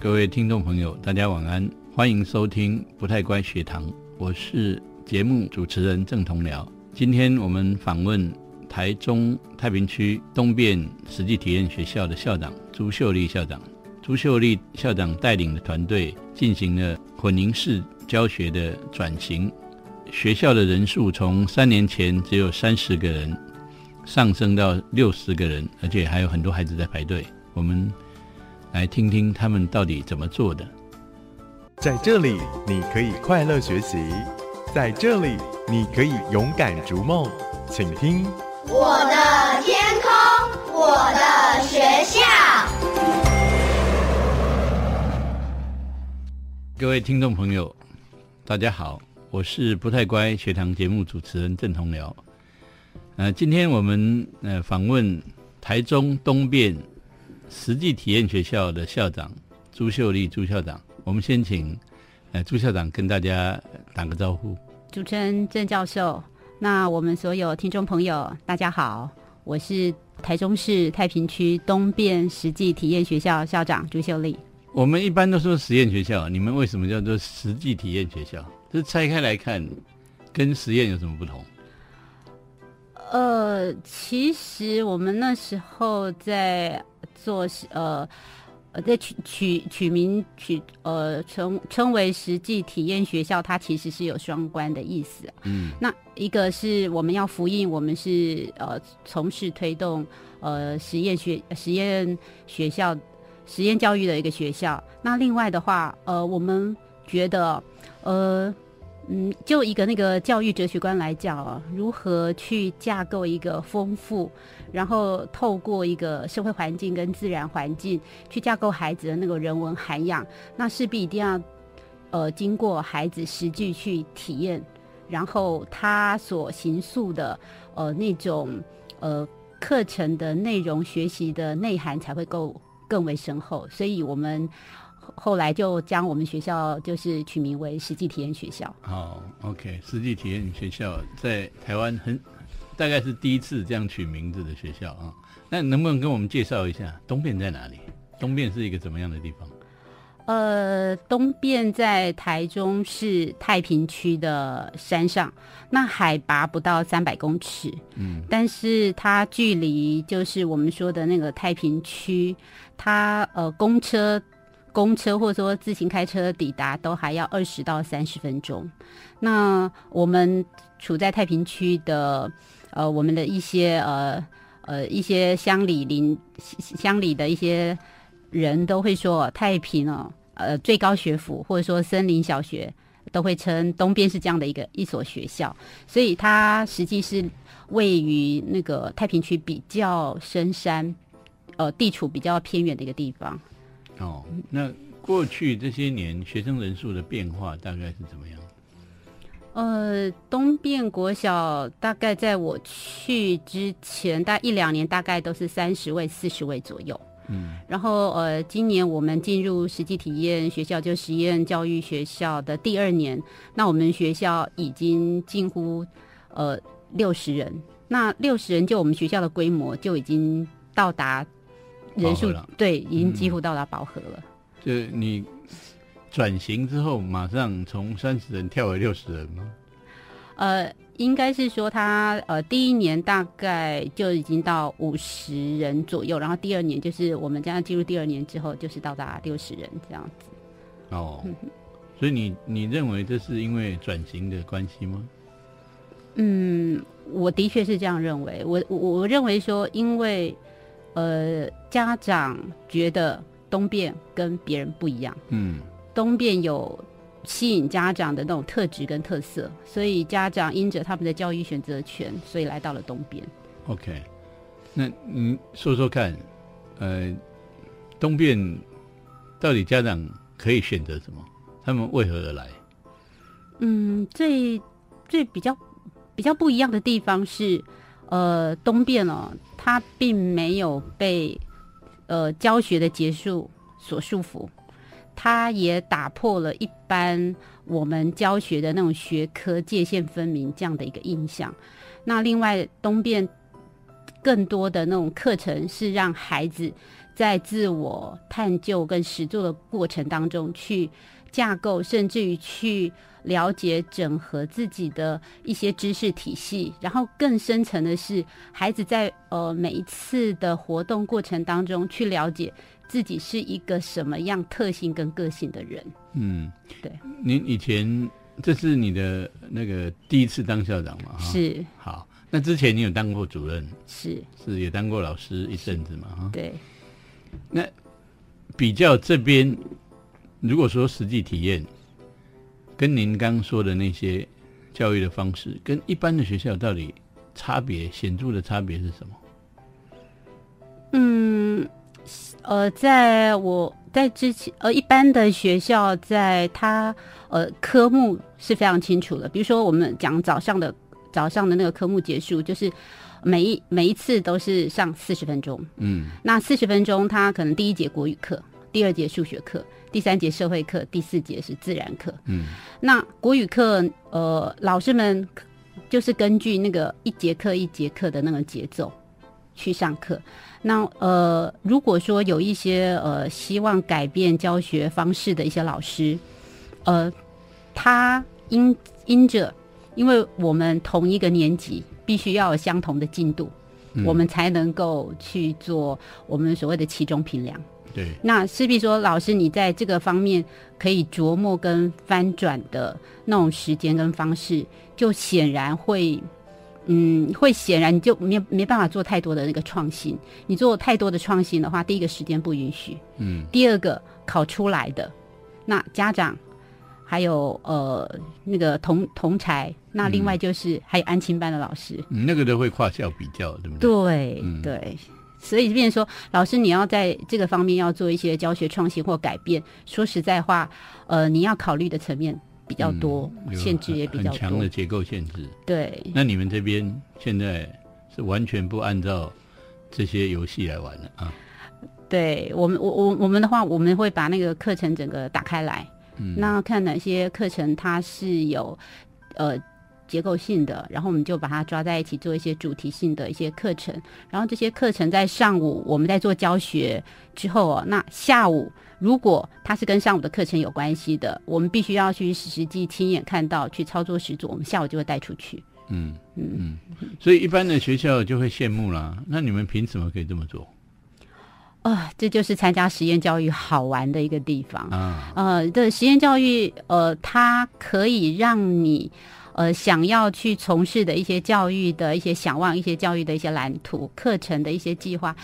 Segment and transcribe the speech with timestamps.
[0.00, 3.84] 各位听众朋友，大家晚安，欢迎收听不太乖学堂，
[4.16, 6.66] 我是节目主持人郑同僚。
[6.94, 8.32] 今天我们访问
[8.66, 13.60] 台中太平区东便实际体验学校的校长朱秀丽校长。
[14.00, 19.52] 朱秀丽校长带领的团队进行了混凝式教学的转型，
[20.10, 23.36] 学校的人数从三年前只有三十个人，
[24.06, 27.22] 上升到六十个人，而且还有很多孩子在排队。
[27.52, 27.92] 我们
[28.72, 30.64] 来听听他们到底怎么做的。
[31.78, 33.98] 在这里，你可以快乐学习；
[34.72, 37.28] 在这里，你可以勇敢逐梦。
[37.68, 38.24] 请听
[38.68, 40.10] 我的天空，
[40.72, 42.20] 我的学校。
[46.78, 47.74] 各位听众朋友，
[48.44, 52.14] 大家好，我是不太乖学堂节目主持人郑同僚。
[53.16, 55.20] 呃，今天我们呃访问
[55.60, 56.76] 台中东便
[57.50, 59.30] 实际体验学校的校长
[59.72, 60.80] 朱秀丽朱校长。
[61.02, 61.76] 我们先请
[62.30, 63.60] 呃朱校长跟大家
[63.92, 64.56] 打个招呼。
[64.92, 66.22] 主持人郑教授，
[66.60, 69.10] 那我们所有听众朋友，大家好，
[69.42, 69.92] 我是
[70.22, 74.38] 台中市太平区东便实际体验学校校长朱秀丽。
[74.72, 78.48] 我们一般都说实验学校，你们为什么叫做实际体验学校？
[78.72, 79.68] 这拆开来看，
[80.32, 81.44] 跟实验有什么不同？
[83.10, 86.82] 呃，其实我们那时候在
[87.14, 88.08] 做呃
[88.72, 95.24] 呃，在取取取名取呃称称为实际体验学校，它其实是有双关的意思。
[95.42, 100.06] 嗯，那一个是我们要复印，我们是呃从事推动
[100.40, 102.96] 呃实验学实验学校。
[103.46, 104.80] 实验教育的一个学校。
[105.02, 107.60] 那另外的话，呃，我们觉得，
[108.04, 108.54] 呃，
[109.12, 114.30] 嗯，就一个那个教育哲学观来讲啊，如何去架构一个丰富，
[114.70, 120.24] 然后透过一个社会环境跟自然环境去架构孩子的那个人文涵养，
[120.56, 121.42] 那势必一定要，
[122.12, 124.62] 呃，经过孩子实际去体验，
[125.08, 127.36] 然后他所形塑的，
[127.74, 128.62] 呃，那种
[129.00, 129.26] 呃
[129.58, 132.54] 课程的内容、学习的内涵才会够。
[132.88, 134.48] 更为深厚，所以我们
[135.14, 138.74] 后来就将我们学校就是取名为实际体验学校。
[138.80, 142.18] 好，OK，实际体验学校在台湾很
[142.76, 145.12] 大概是第一次这样取名字的学校啊。
[145.48, 147.78] 那能不能跟我们介绍一下东边在哪里？
[148.18, 149.48] 东边是一个怎么样的地方？
[150.26, 155.32] 呃，东边在台中市太平区的山上，
[155.70, 162.36] 那海拔不到三百公尺，嗯，但是它距离就是我们说的那个太平区，
[162.76, 164.22] 它呃公车、
[164.72, 168.70] 公车或者说自行开车抵达都还要二十到三十分钟。
[169.18, 170.44] 那我们
[170.78, 172.30] 处在太平区的
[172.70, 174.26] 呃，我们的一些呃
[174.62, 177.76] 呃一些乡里邻乡里的一些
[178.30, 180.12] 人都会说太平哦。
[180.34, 182.72] 呃，最高学府或者说森林小学
[183.12, 185.54] 都会称东边是这样的一个一所学校，
[185.86, 187.22] 所以它实际是
[187.68, 190.94] 位于那个太平区比较深山，
[191.56, 193.38] 呃，地处比较偏远的一个地方。
[194.00, 194.70] 哦，那
[195.02, 198.40] 过去这些年学生人数的变化大概是怎么样？
[199.52, 206.98] 呃，东边国小大概在我去之前，大概一两年，大概都是三十位、四十位左右。
[207.28, 213.20] 嗯，然后呃，今年我们进入实际体验学校，就实验教育学校的第二年，
[213.54, 215.84] 那我们学校已经近乎
[216.32, 216.58] 呃
[216.92, 217.52] 六十人，
[217.86, 221.26] 那六十人就我们学校的规模就已经到达
[221.96, 224.22] 人数，对，已经几乎到达饱和了。
[224.64, 225.24] 就你
[226.10, 229.50] 转型之后，马上从三十人跳为六十人吗？
[230.36, 230.72] 呃。
[231.00, 240.26] 应该是说他呃第一年大概就已经到五十人左右，然后第二年就是我们将要进入第二年之后，就是到达六十人这样子。
[240.90, 241.24] 哦，
[241.98, 245.02] 所以你你认为这是因为转型的关系吗？
[246.16, 248.42] 嗯，我的确是这样认为。
[248.44, 250.36] 我我我认为说，因为
[250.94, 252.38] 呃家长
[252.68, 255.60] 觉得东边跟别人不一样，嗯，
[255.94, 256.78] 东边有。
[257.24, 263.22] 吸引家长的那种特质跟特色，所以家长因着他们的教育选择权，所以来到了东边。
[263.66, 264.02] OK，
[264.72, 266.16] 那你说说看，
[266.78, 267.14] 呃，
[268.00, 268.58] 东边
[269.38, 270.02] 到底家长
[270.38, 271.22] 可以选择什么？
[271.62, 272.48] 他们为何而来？
[273.58, 274.58] 嗯，最
[275.06, 275.54] 最比较
[276.14, 277.62] 比较不一样的地方是，
[278.10, 281.40] 呃，东变哦，它并没有被
[282.06, 284.46] 呃教学的结束所束缚。
[285.16, 287.36] 它也打破了一般
[287.66, 291.54] 我们教学的那种学科界限分明这样的一个印象。
[292.04, 293.28] 那另外东变
[294.22, 296.72] 更多的那种课程，是让孩子
[297.14, 300.88] 在自我探究跟实作的过程当中去
[301.30, 302.90] 架构，甚至于去
[303.24, 312.52] 了解整合自己的一些知识体系，然后更深层的是，孩子在呃每一次的活动过程当中去了解
[312.88, 315.84] 自己是一个什么样特性跟个性的人。
[316.14, 316.50] 嗯，
[316.82, 316.92] 对。
[317.22, 318.08] 您以前
[318.42, 321.12] 这是你的那个第一次当校长嘛？
[321.12, 322.06] 哈，是好。
[322.32, 326.08] 那之前你有当过主任，是是也当过老师一阵子嘛？
[326.16, 326.54] 哈，对。
[327.50, 327.66] 那
[328.56, 329.56] 比较这边，
[330.40, 331.64] 如果说实际体验，
[332.80, 334.26] 跟您刚说的那些
[334.72, 336.94] 教育的方式，跟一般的学校到底
[337.34, 339.14] 差别显著的差别是什么？
[340.92, 341.68] 嗯，
[342.40, 346.96] 呃，在我在之前，呃，一般的学校在它
[347.28, 350.74] 呃科目是非常清楚的，比如说我们讲早上的
[351.12, 352.72] 早上的那个科目结束，就是
[353.22, 358.42] 每一每一次都是上四十分钟，嗯那四十分钟，它可能第一节国语课，
[358.72, 362.12] 第二节数学课，第三节社会课，第四节是自然课。
[362.26, 362.46] 嗯
[362.80, 365.28] 那国语课，呃，老师们
[365.88, 368.90] 就是根据那个一节课一节课的那个节奏
[369.54, 370.20] 去上课。
[370.62, 376.18] 那呃，如果说有一些呃希望改变教学方式的一些老师，
[376.84, 377.12] 呃，
[377.74, 378.76] 他因
[379.06, 379.52] 因着，
[379.94, 383.50] 因为我们同一个年级必须要有相同的进度，
[383.94, 387.60] 嗯我们才能够去做我们所谓的期中评量。
[387.94, 390.44] 对，那势必说，老师你在这个方面
[390.78, 394.64] 可以琢磨跟翻转的那种时间跟方式，
[394.96, 396.22] 就显然会，
[396.86, 400.16] 嗯，会显然你就没没办法做太多的那个创新。
[400.46, 403.44] 你做太多的创新的话，第一个时间不允许，嗯。
[403.50, 405.10] 第二个考出来的，
[405.66, 406.36] 那家长
[407.04, 408.08] 还有呃
[408.44, 413.80] 那个同同才，那另外就是还有安亲班的老师，嗯那个都会跨校比较，对不对？
[413.80, 414.62] 对、嗯。
[414.62, 414.98] 对，
[415.40, 419.62] 所以变成说，老师你要在这个方面要做一些教学创新或改变。
[419.86, 420.68] 说实在话，
[421.06, 422.38] 呃，你要考虑的层面
[422.68, 424.68] 比较多，嗯限制也比较多强的。
[424.68, 425.48] 结构限制。
[425.66, 427.68] 对，那你们这边现在
[428.14, 429.32] 是完全不按照
[429.90, 431.32] 这些游戏来玩了啊？
[432.08, 435.86] 对我们我我我们的话，我们会把那个课程整个打开来，
[436.18, 438.78] 嗯那看哪些课程它是有
[439.36, 439.56] 呃
[440.10, 443.94] 结构性的，然后我们就把它抓在一起做一些主题性的一些课程，
[444.28, 447.02] 然后这些课程在上午我们在做教学
[447.36, 455.62] 之后哦，那下午如果它是跟上午的课程有关系的，我们必须要去实际亲眼看到去操作实做，我们下午就会带出去。
[455.88, 459.16] 嗯嗯嗯，所以一般的学校就会羡慕啦。
[459.26, 460.68] 那你们凭什么可以这么做
[461.82, 464.86] 啊、这就是参加实验教育好玩的一个地方。
[464.90, 465.32] 啊？
[465.34, 469.10] 呃，的实验教育，呃，它可以让你
[469.52, 475.34] 呃想要去从事的一些教育的一些想望、一些教育的一些蓝图、课程的一些计划，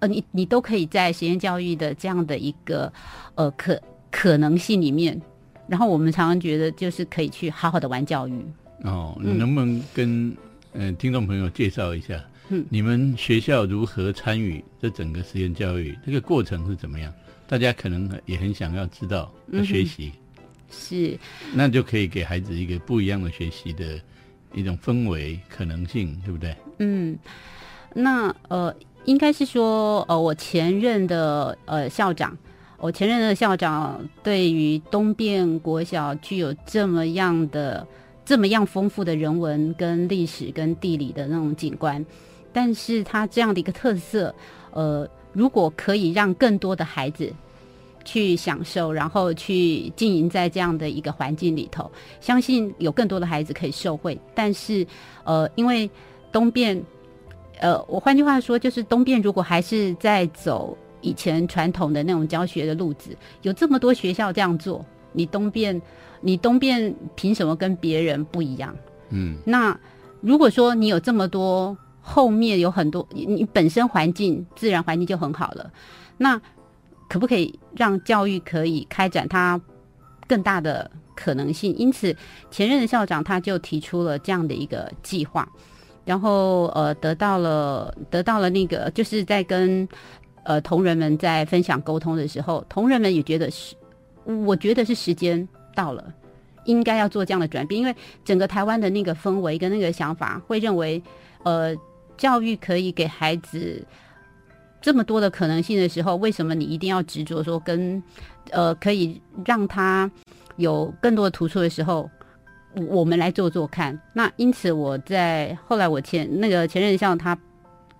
[0.00, 2.92] 呃，你你都可以在实验教育的这样的一个
[3.34, 5.20] 呃可可能性里面。
[5.68, 8.34] 然后我们常常觉得，就是可以去好好的玩教育。
[8.82, 10.36] 哦，你能不能跟
[10.72, 15.96] 呃听众朋友介绍一下，嗯你们学校如何参与这整个实验教育？
[16.04, 17.12] 这个过程是怎么样？
[17.46, 19.32] 大家可能也很想要知道、
[19.64, 20.12] 学习，
[20.72, 21.18] 是，
[21.52, 24.00] 那就可以给孩子一个不一样的学习的
[24.54, 26.56] 一种氛围可能性，对不对？
[26.78, 27.18] 嗯，
[27.94, 28.74] 那呃，
[29.04, 32.36] 应该是说，呃，我前任的呃校长，
[32.78, 37.86] 我前任的校长对于东边国小具有这么样的、
[38.24, 42.04] 这么样丰富的人文跟历史跟地理的那种景观，
[42.50, 44.34] 但是他这样的一个特色，
[44.72, 47.30] 呃，如果可以让更多的孩子。
[48.04, 51.90] 去享受，然后去经营在这样的一个环境里头，
[52.20, 54.18] 相信有更多的孩子可以受惠。
[54.34, 54.86] 但是，
[55.24, 55.90] 呃，因为
[56.30, 56.82] 东边，
[57.60, 65.80] 呃，我换句话说，就是东边如果还是在走以前传统的那种教学的路子，有这么多学校这样做，你东边，
[66.20, 68.74] 你东边凭什么跟别人不一样？
[69.10, 69.78] 嗯那
[70.20, 75.70] 如果说你有这么多，后面有很多，你你本身环境自然环境就很好了，
[76.16, 76.40] 那
[77.12, 79.60] 可不可以让教育可以开展它
[80.26, 81.76] 更大的可能性？
[81.76, 82.16] 因此，
[82.50, 85.46] 前任的校长他就提出了这样的一个计划，
[86.06, 89.86] 然后呃，得到了得到了那个，就是在跟
[90.44, 93.76] 呃同仁们在分享沟通的时候，同仁们也觉得是，
[94.46, 96.14] 我觉得是时间到了。
[96.64, 101.02] 应该要做这样的转变，因为整个台湾的那个氛围跟那个想法，会认为，
[101.42, 101.76] 呃，
[102.16, 103.86] 教育可以给孩子
[104.82, 108.02] 这么多的可能性的时候，为什么你一定要执着说跟，
[108.50, 110.10] 呃，可以让他
[110.56, 112.10] 有更多的突出的时候，
[112.74, 113.98] 我我们来做做看。
[114.12, 117.38] 那因此我在后来我前那个前任校他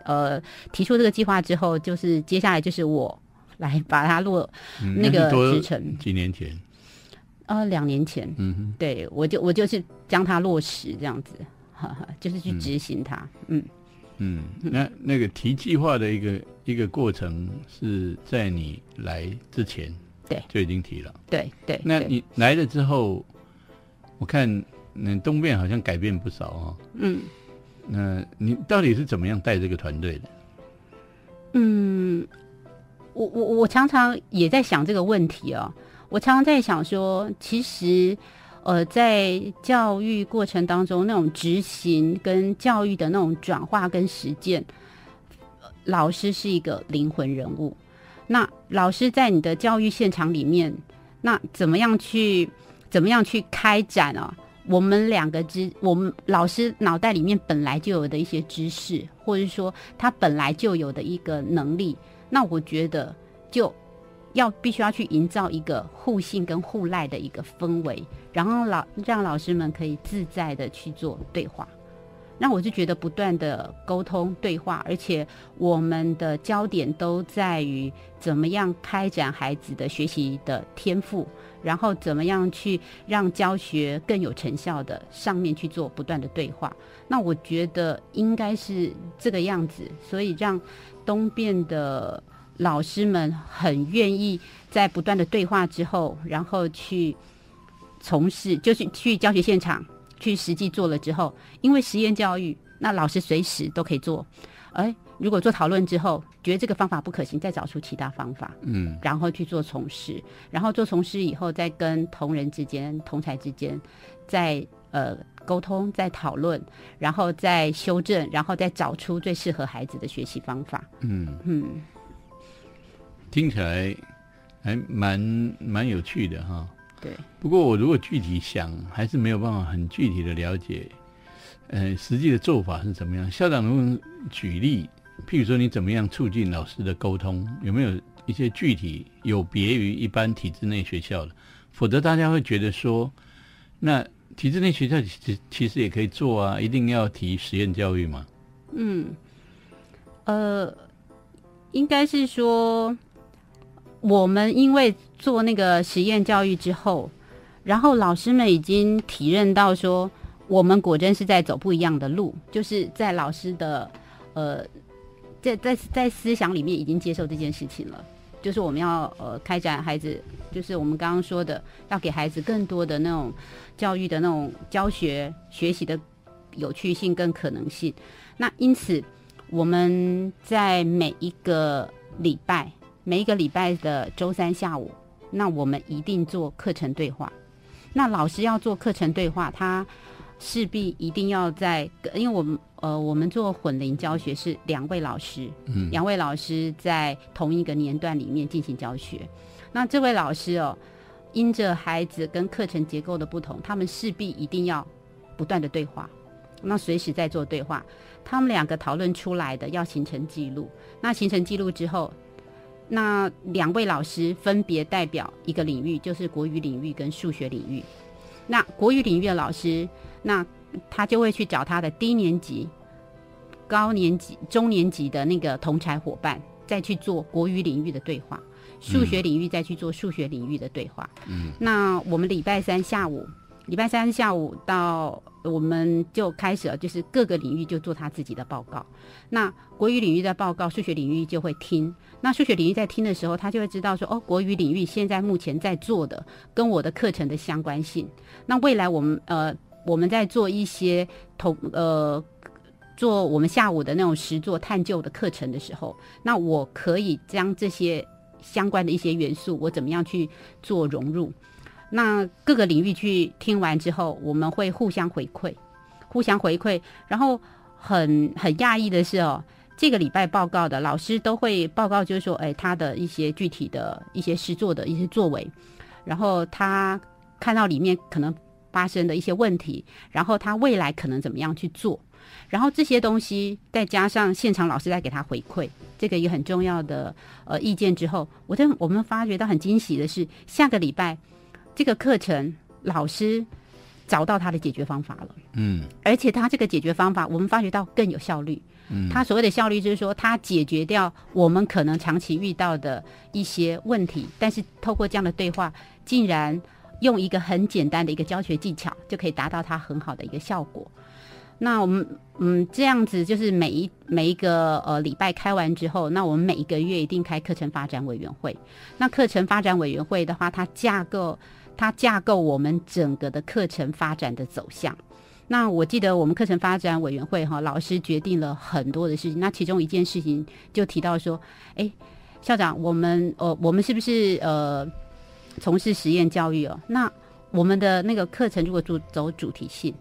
[0.05, 3.17] 呃提出这个计划之后，就是接下来就是我
[3.59, 4.49] 来把它落
[4.83, 5.99] 嗯那个是多职程。
[5.99, 6.59] 几年前，
[7.47, 11.35] 呃两年前，嗯哼，对我就我就是将它落实这样子，
[11.73, 13.65] 哈哈，就是去执行它，嗯嗯，
[14.61, 19.95] 那那个提计划的一个一个过程是在你来之前，
[20.29, 21.15] 对就已经提了。
[21.29, 23.25] 对对，那你来了之后，
[24.19, 24.65] 我看
[24.95, 26.77] 嗯东边好像改变不少哦。
[26.95, 27.21] 嗯
[27.87, 30.29] 那你到底是怎么样带这个团队的？
[31.55, 32.27] 嗯，
[33.13, 35.73] 我我我常常也在想这个问题哦。
[36.09, 38.17] 我常常在想说，其实
[38.65, 44.65] 呃，在教育过程当中，那种执行跟教育的那种转化跟实践，
[45.85, 47.77] 老师是一个灵魂人物。
[48.27, 50.73] 那老师在你的教育现场里面，
[51.21, 52.49] 那怎么样去
[52.89, 54.33] 怎么样去开展啊？
[54.69, 61.97] 我们两个知，我们老师脑袋里面本来就有的一些知识，或者说他本来就有的一个能力，
[62.31, 63.13] 那我觉得
[63.51, 63.75] 就
[64.35, 71.69] 要必须要去营造一个互信跟互赖的一个氛围，然后老让老师们可以自在的去做对话。
[72.39, 75.25] 那我就觉得不断的沟通对话，而且
[75.59, 81.25] 我们的焦点都在于怎么样开展孩子的学习的天赋，
[81.63, 86.75] 然后怎么样去让教学更有成效的上面去做不断的对话。
[87.07, 90.61] 那我觉得应该是这个样子，所以让
[91.07, 92.21] 东边的
[92.59, 94.41] 老师们很愿意
[94.71, 97.17] 在不断的对话之后，然后去
[98.01, 99.85] 从事，就是去教学现场
[100.21, 104.25] 去实际做了之后，因为实验教育，那老师随时都可以做。
[104.73, 108.51] 哎，如果做讨论之后，觉得这个方法不可行，再找出其他方法。
[108.63, 113.79] 嗯然后去做从事，然后做从事以后，再跟同仁之间、同才之间，
[114.27, 116.61] 再呃沟通、再讨论，
[116.99, 120.83] 然后再修正，然后再找出最适合孩子的学习方法。
[121.01, 121.83] 嗯，嗯，
[123.33, 123.93] 听起来
[124.63, 125.19] 还蛮
[125.59, 126.69] 蛮有趣的哈。
[127.01, 127.11] 对，
[127.41, 130.89] 不过我如果具体想，还是没有办法很具体的了解，
[131.67, 133.29] 呃，实际的做法是怎么样。
[133.29, 134.89] 校长能不能举例？
[135.27, 137.47] 譬如说，你怎么样促进老师的沟通？
[137.63, 141.33] 有没有一些具体有别于一般体制内学校的？
[141.73, 143.11] 否则大家会觉得说，
[143.81, 148.27] 那体制内学校其其实也可以做啊，一定要提实验教育嘛？
[148.75, 149.15] 嗯，
[150.25, 150.73] 呃，
[151.73, 152.97] 应该是说，
[154.03, 157.11] 我们因为做那个实验教育之后，
[157.65, 160.11] 然后老师们已经体认到说，
[160.49, 163.91] 我们果真是在走不一样的路，就是在老师的
[164.35, 164.65] 呃，
[165.41, 168.05] 在在在思想里面已经接受这件事情了。
[168.43, 173.33] 就是我们要呃开展孩子，就是我们刚刚说的，要给孩子更多的那种
[173.77, 175.97] 教育的那种教学学习的
[176.57, 177.95] 有趣性跟可能性。
[178.37, 179.01] 那因此，
[179.49, 182.69] 我们在每一个礼拜，
[183.05, 184.91] 每一个礼拜的周三下午，
[185.31, 187.33] 那我们一定做课程对话。
[187.93, 189.87] 那老师要做课程对话，他
[190.39, 199.21] 势必一定要在，因为我们呃，我们做混龄教学是两位老师，嗯两位老师在同一个年段里面进行教学。
[199.73, 200.77] 那这位老师哦，
[201.33, 204.87] 因着孩子跟课程结构的不同，他们势必一定要
[205.37, 206.09] 不断的对话，
[206.63, 207.85] 那随时在做对话。
[208.25, 212.13] 他们两个讨论出来的要形成记录，那形成记录之后，
[212.95, 217.83] 那两位老师分别代表一个领域，就是国语领域跟数学领域。
[218.47, 219.89] 那国语领域的老师，
[220.21, 220.45] 那
[220.91, 222.69] 他就会去找他的低年级、
[223.67, 228.37] 高年级、中年级的那个同才伙伴，再去做国语领域的对话；
[228.79, 231.09] 数学领域再去做数学领域的对话。
[231.27, 233.27] 嗯，那我们礼拜三下午，
[233.67, 238.85] 礼拜三下午到我们就开始了，就是各个领域就做他自己的报告。
[239.29, 241.95] 那国语领域的报告，数学领域就会听。
[242.21, 248.09] 那数学领域在听的时候，他就会知道说，哦，国语领域现在目前在做的跟我的课程的相关性。
[248.47, 249.55] 那未来我们呃
[249.87, 251.07] 我们在做一些
[251.39, 252.23] 同呃
[252.97, 258.05] 做我们下午的那种实作探究的课程的时候，那我可以将这些
[258.41, 260.29] 相关的一些元素，我怎么样去
[260.63, 261.33] 做融入？
[261.95, 265.55] 那各个领域去听完之后，我们会互相回馈，
[266.09, 266.81] 互相回馈。
[267.07, 267.39] 然后
[267.77, 269.45] 很很讶异的是哦，
[269.77, 275.47] 这个礼拜报告的老师都会报告，就是说，哎，他的一些具体的一些实作的一些作为，
[276.03, 276.99] 然后他
[277.39, 278.35] 看到里面可能
[278.73, 282.01] 发生的一些问题，然后他未来可能怎么样去做。
[282.49, 285.69] 然后这些东西再加上现场老师再给他回馈，
[285.99, 291.19] 这个也很重要的呃意见之后，我真我们发觉到很惊喜的是，下个礼拜
[291.75, 293.45] 这个课程老师
[294.07, 295.29] 找到他的解决方法了。
[295.55, 298.61] 嗯而且他这个解决方法，我们发觉到更有效率。
[298.89, 303.03] 嗯，他所谓的效率，就是说他解决掉我们可能长期遇到的
[303.33, 305.73] 一些问题，但是透过这样的对话，
[306.05, 306.61] 竟然
[307.01, 310.91] 用一个很简单的一个教学技巧，就可以达到他很好的一个效果。
[311.59, 312.07] 那我们
[312.39, 318.55] 嗯这样子就是每一每一个呃礼拜开完之后，那我们每一个月一定开课程发展委员会。
[318.99, 321.39] 那课程发展委员会的话，它架构
[321.83, 324.97] 它架构我们整个的课程发展的走向。
[325.49, 329.41] 那我记得我们课程发展委员会哈，老师决定了很多的事情。
[329.41, 331.41] 那其中一件事情就提到说，
[331.75, 331.91] 哎，
[332.41, 334.87] 校长，我们呃，我们是不是呃
[335.59, 336.81] 从事实验教育哦？
[336.87, 337.11] 那
[337.51, 339.93] 我们的那个课程如果主走主题性，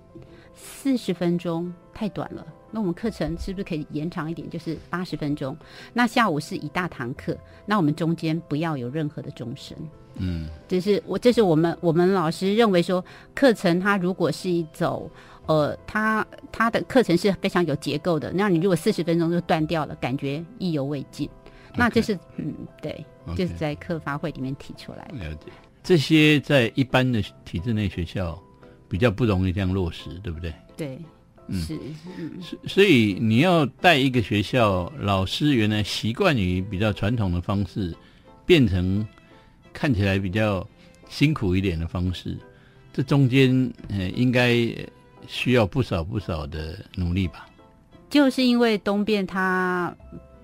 [0.54, 2.46] 四十分钟太短了。
[2.70, 5.58] 那我们课程是不是可以延长一点，就是八十分钟？
[5.94, 7.36] 那下午是一大堂课，
[7.66, 9.76] 那我们中间不要有任何的钟声。
[10.16, 13.04] 嗯这是我，这是我们我们老师认为说，
[13.34, 15.10] 课程它如果是一走，
[15.46, 18.32] 呃，它它的课程是非常有结构的。
[18.34, 21.30] 那你如果四十分钟就断掉了，感觉意犹未尽。
[21.76, 25.26] 那这是嗯，对就是在课发会里面提出来的。
[25.26, 25.52] 了解。
[25.84, 28.38] 这些在一般的体制内学校
[28.88, 30.54] 比较不容易这样落实，对不对？
[30.78, 31.00] 对，
[31.48, 31.80] 嗯是，
[32.20, 37.96] 嗯，所所以你要带一个学校，老师原来习惯于比较传统的方式，
[38.46, 39.06] 变成
[39.74, 40.66] 看起来比较
[41.10, 42.38] 辛苦一点的方式，
[42.94, 44.56] 这中间呃应该
[45.28, 47.48] 需要不少不少的努力吧？
[48.10, 49.96] 就是因为东变它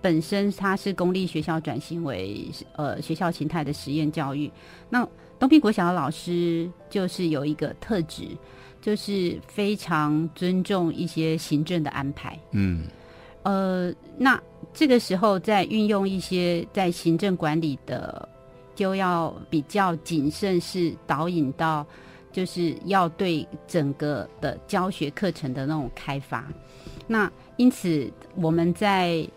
[0.01, 4.49] 本身它是公立学校转型为呃学校形态的实验教育，
[4.89, 5.07] 那
[5.37, 8.23] 东平国小的老师就是有一个特质，
[8.81, 12.39] 就是非常尊重一些行政的安排。
[12.51, 12.85] 嗯
[13.43, 14.41] 呃，那
[14.73, 18.27] 这个时候在运用一些在行政管理的，
[18.77, 21.83] 就要比较谨慎，是导引到
[22.31, 26.45] 就是要对整个的教学课程的那种开发。
[27.07, 29.27] 那因此我们在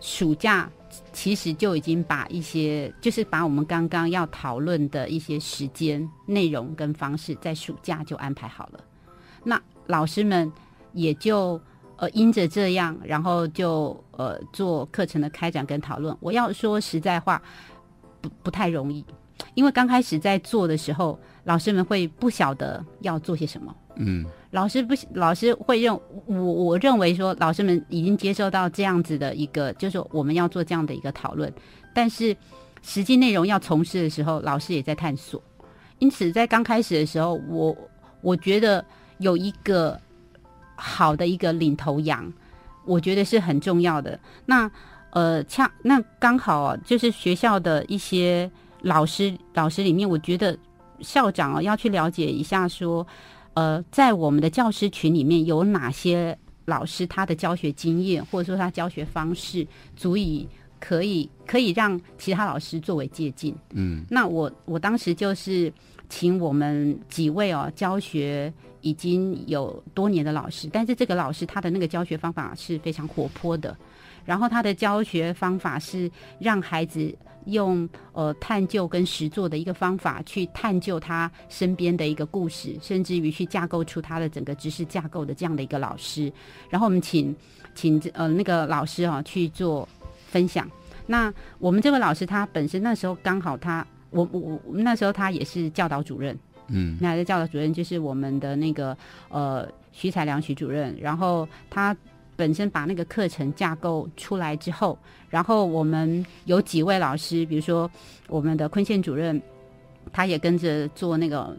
[0.00, 0.68] 暑假
[1.12, 8.80] 其实就已经把一些，就是把我们刚刚要讨论的一些时间、内容跟方式，在暑假就安排好了。
[9.44, 10.50] 那老师们
[10.92, 11.60] 也就
[11.96, 16.16] 呃因着这样，然后就呃做课程的开展跟讨论。
[16.18, 17.40] 我要说实在话，
[18.20, 19.04] 不不太容易，
[19.54, 23.74] 因为刚开始在做的时候，老师们会不晓得要做些什么。
[23.96, 25.92] 嗯老师不，老师会认
[26.26, 31.52] 我，我认为说，老师们已经接受到这样子的一个，就是说我们要做这样的一个讨论，
[31.92, 32.34] 但是
[32.80, 35.42] 实际内容要从事的时候，老师也在探索。
[35.98, 37.76] 因此，在刚开始的时候，我
[38.22, 38.84] 我觉得
[39.18, 40.00] 有一个
[40.76, 42.32] 好的一个领头羊，
[42.86, 44.18] 我觉得是很重要的。
[44.46, 44.70] 那
[45.10, 48.50] 呃，恰那刚好啊，就是学校的一些
[48.82, 50.56] 老师，老师里面，我觉得
[51.00, 53.06] 校长啊要去了解一下说。
[53.54, 59.66] 呃，在我们的教师群里面有哪些老师他的教学经验或者说他教学方式
[59.96, 60.46] 足以
[60.78, 63.52] 可以可以让其他老师作为借鉴？
[63.70, 65.72] 嗯那我我当时就是
[66.08, 73.76] 请我们几位哦教学已经有多年的老师，但是这个老师他的那个教学方法是非常活泼的，
[74.28, 77.16] 然后他的教学方法是让孩子。
[77.44, 86.30] 用呃探究跟实作的一个方法去探究他身边的一个故事，甚至于去架构出他的整个知识架构的这样的一个老师。
[86.68, 87.34] 然后我们请
[87.74, 89.88] 请呃那个老师啊去做
[90.26, 90.70] 分享。
[91.06, 98.94] 那我们这位老师他本身那时候刚好他我我我那时候他也是教导主任，嗯那这教导主任就是我们的那个
[99.30, 101.96] 呃徐彩良徐主任，然后他。
[102.38, 104.96] 本身把那个课程架构出来之后，
[105.28, 107.90] 然后我们有几位老师，比如说
[108.28, 109.42] 我们的昆宪主任，
[110.12, 111.56] 他也跟着做那个